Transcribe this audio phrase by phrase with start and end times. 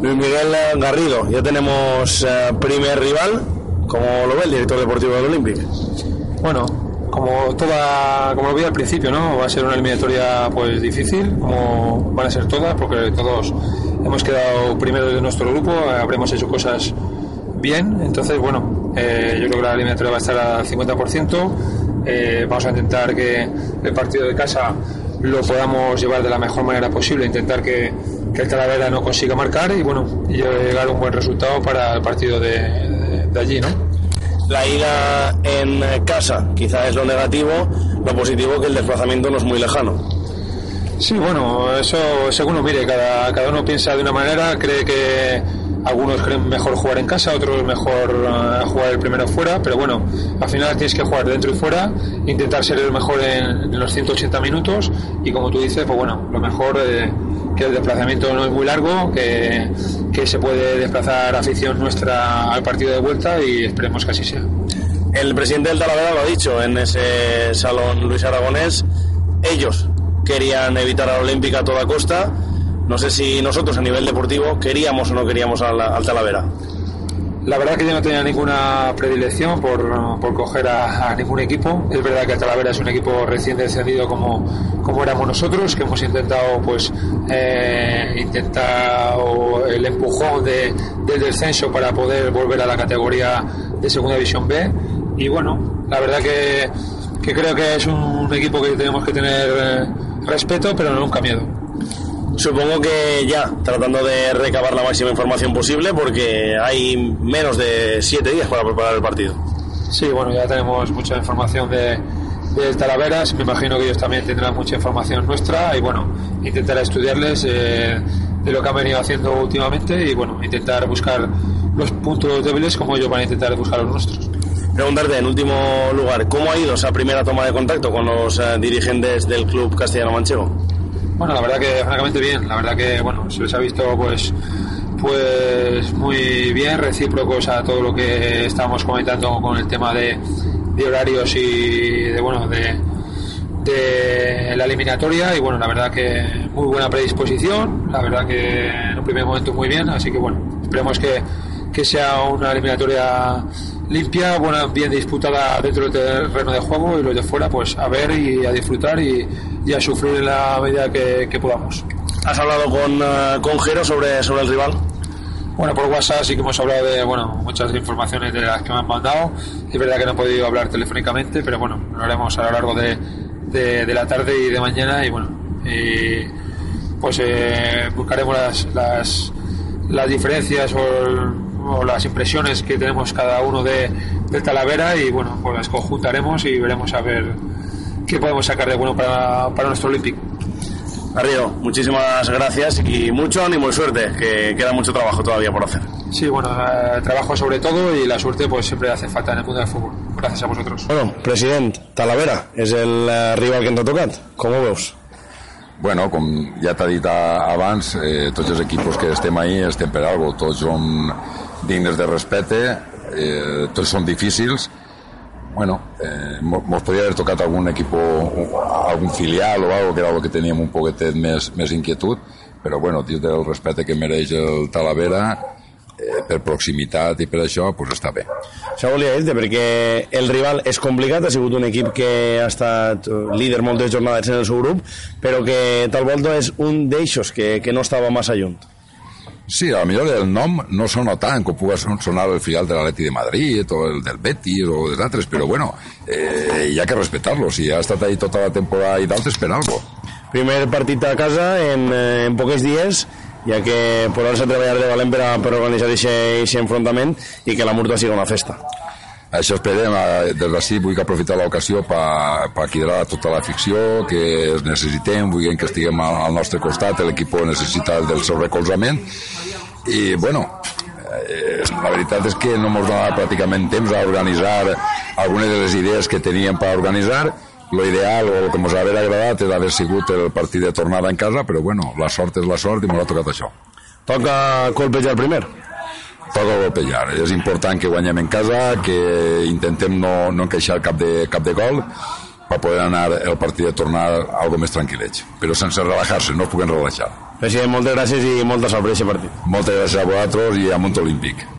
[0.00, 3.42] Luis Miguel Garrido, ya tenemos eh, primer rival,
[3.86, 5.58] como lo ve el director deportivo del Olympic.
[6.40, 6.64] Bueno,
[7.10, 9.36] como toda, como lo vi al principio, ¿no?
[9.36, 13.52] Va a ser una eliminatoria pues difícil, como van a ser todas, porque todos
[14.02, 16.94] hemos quedado primeros de nuestro grupo, habremos hecho cosas
[17.56, 21.50] bien, entonces bueno, eh, yo creo que la eliminatoria va a estar al 50%,
[22.06, 23.46] eh, vamos a intentar que
[23.82, 24.72] el partido de casa
[25.20, 27.92] lo podamos llevar de la mejor manera posible, intentar que,
[28.34, 32.02] que el Talavera no consiga marcar y bueno, llegar a un buen resultado para el
[32.02, 33.68] partido de, de, de allí, ¿no?
[34.48, 37.50] La ida en casa quizá es lo negativo,
[38.04, 40.20] lo positivo que el desplazamiento no es muy lejano.
[40.98, 41.96] Sí, bueno, eso
[42.30, 45.42] según lo mire, cada, cada uno piensa de una manera, cree que
[45.84, 50.02] algunos creen mejor jugar en casa, otros mejor uh, jugar el primero fuera, pero bueno,
[50.38, 51.90] al final tienes que jugar dentro y fuera,
[52.26, 54.92] intentar ser el mejor en, en los 180 minutos
[55.24, 57.10] y como tú dices, pues bueno, lo mejor eh,
[57.64, 59.70] el desplazamiento no es muy largo, que,
[60.24, 64.42] se puede desplazar afición nuestra al partido de vuelta y esperemos que así sea.
[65.14, 68.84] El presidente del Talavera lo ha dicho en ese salón Luis Aragonés,
[69.42, 69.88] ellos
[70.24, 72.30] querían evitar a la Olímpica a toda costa.
[72.86, 76.44] No sé si nosotros a nivel deportivo queríamos o no queríamos al Talavera.
[77.50, 81.84] La verdad que yo no tenía ninguna predilección por, por coger a, ningún equipo.
[81.90, 86.00] Es verdad que Talavera es un equipo recién descendido como, como éramos nosotros, que hemos
[86.00, 86.92] intentado pues
[87.28, 88.24] eh,
[89.68, 90.72] el empujón de,
[91.04, 93.44] del descenso para poder volver a la categoría
[93.80, 94.70] de Segunda División B.
[95.16, 96.70] Y bueno, la verdad que,
[97.20, 99.86] que creo que es un equipo que tenemos que tener eh,
[100.24, 101.59] respeto, pero nunca miedo.
[102.40, 108.30] Supongo que ya tratando de recabar la máxima información posible porque hay menos de siete
[108.30, 109.34] días para preparar el partido.
[109.90, 111.98] Sí, bueno, ya tenemos mucha información de,
[112.56, 116.06] de Talaveras, me imagino que ellos también tendrán mucha información nuestra y bueno,
[116.42, 118.00] intentar estudiarles eh,
[118.42, 121.28] de lo que han venido haciendo últimamente y bueno, intentar buscar
[121.76, 124.30] los puntos débiles como ellos van a intentar buscar los nuestros.
[124.74, 128.56] Preguntarte en último lugar, ¿cómo ha ido esa primera toma de contacto con los eh,
[128.58, 130.79] dirigentes del club castellano manchego?
[131.20, 134.32] Bueno, la verdad que francamente bien, la verdad que bueno, se les ha visto pues
[134.98, 140.18] pues muy bien, recíprocos a todo lo que estábamos comentando con el tema de,
[140.74, 142.74] de horarios y de bueno de,
[143.64, 145.36] de la eliminatoria.
[145.36, 149.52] Y bueno, la verdad que muy buena predisposición, la verdad que en un primer momento
[149.52, 151.22] muy bien, así que bueno, esperemos que,
[151.70, 153.44] que sea una eliminatoria
[153.90, 157.88] limpia, buena, bien disputada dentro del terreno de juego y los de fuera pues a
[157.88, 159.28] ver y a disfrutar y,
[159.66, 161.84] y a sufrir en la medida que, que podamos.
[162.24, 164.72] ¿Has hablado con, uh, con Jero sobre, sobre el rival?
[165.56, 168.78] Bueno, por WhatsApp sí que hemos hablado de bueno, muchas informaciones de las que me
[168.78, 169.32] han mandado.
[169.70, 172.74] Es verdad que no he podido hablar telefónicamente, pero bueno, lo haremos a lo largo
[172.74, 172.96] de,
[173.48, 175.28] de, de la tarde y de mañana y bueno,
[175.64, 176.26] y
[177.00, 179.32] pues eh, buscaremos las, las,
[179.88, 183.90] las diferencias o, o, las impresiones que tenemos cada uno de,
[184.30, 187.34] de Talavera y bueno, pues las conjuntaremos y veremos a ver
[188.06, 190.18] qué podemos sacar de bueno para, para nuestro Olímpico.
[191.14, 195.82] Garrido, muchísimas gracias y mucho ánimo y suerte, que queda mucho trabajo todavía por hacer.
[196.12, 199.44] Sí, bueno, eh, trabajo sobre todo y la suerte pues siempre hace falta en el
[199.44, 199.92] mundo del fútbol.
[200.20, 200.86] Gràcies a vosaltres.
[200.86, 204.18] Bueno, president, Talavera és el uh, rival que tocat.
[204.36, 204.92] Com ho veus?
[205.80, 206.26] Bueno, com
[206.60, 210.60] ja t'ha dit abans, eh, tots els equipos que estem ahí estem per algo, tots
[210.60, 211.08] són
[211.64, 212.58] dignes de respecte,
[213.16, 214.68] eh, tots són difícils,
[215.54, 217.98] bueno, eh, nos podría haber tocado algún equipo,
[218.88, 222.18] algún filial o algo que era lo que teníamos un poquetet més, més inquietud,
[222.62, 225.38] però bueno, dins del respecte que mereix el Talavera,
[226.28, 228.26] per proximitat i per això, pues està bé.
[228.74, 229.64] Això volia dir perquè
[230.20, 232.10] el rival és complicat, ha sigut un equip que
[232.42, 234.84] ha estat líder moltes jornades en el seu grup,
[235.22, 238.58] però que tal volta és un d'eixos que, que no estava massa lluny.
[239.50, 242.76] Sí, a lo millor el nom no sona tant com pugui sonar el filial de
[242.76, 245.72] l'Atleti de Madrid o el del Betis o dels altres, però bueno,
[246.06, 247.50] eh, hi ha que respectar-lo.
[247.50, 249.80] Si ha estat ahí tota la temporada i d'altres, per algo.
[250.30, 253.08] Primer partit a casa en, eh, en pocs dies,
[253.46, 257.16] ja que posar-se a treballar de valent per, a, per organitzar aquest enfrontament
[257.46, 258.58] i que la Murta sigui una festa.
[259.30, 264.56] Això esperem, eh, des d'ací vull aprofitar l'ocasió per pa a tota la ficció, que
[264.56, 268.98] es necessitem, vull que estiguem al, al nostre costat, l'equip necessita del seu recolzament,
[269.86, 270.42] i bueno,
[271.28, 274.74] eh, la veritat és que no ens donava pràcticament temps a organitzar
[275.16, 277.30] algunes de les idees que teníem per organitzar
[277.72, 281.10] lo ideal o el que ens hauria agradat és haver sigut el partit de tornada
[281.10, 283.50] en casa però bueno, la sort és la sort i m'ha tocat això
[284.04, 285.44] Toca colpejar primer.
[286.34, 287.12] toca golpejar.
[287.22, 288.96] És important que guanyem en casa, que
[289.46, 291.82] intentem no, no encaixar cap de, cap de gol
[292.48, 294.04] per poder anar el partit de tornar
[294.40, 295.24] algo més tranquil·lets.
[295.42, 297.10] Però sense relajar-se, no es puguen relaxar.
[297.40, 299.42] President, moltes gràcies i molta sort per aquest partit.
[299.46, 301.44] Moltes gràcies a vosaltres i a Munt Olímpic.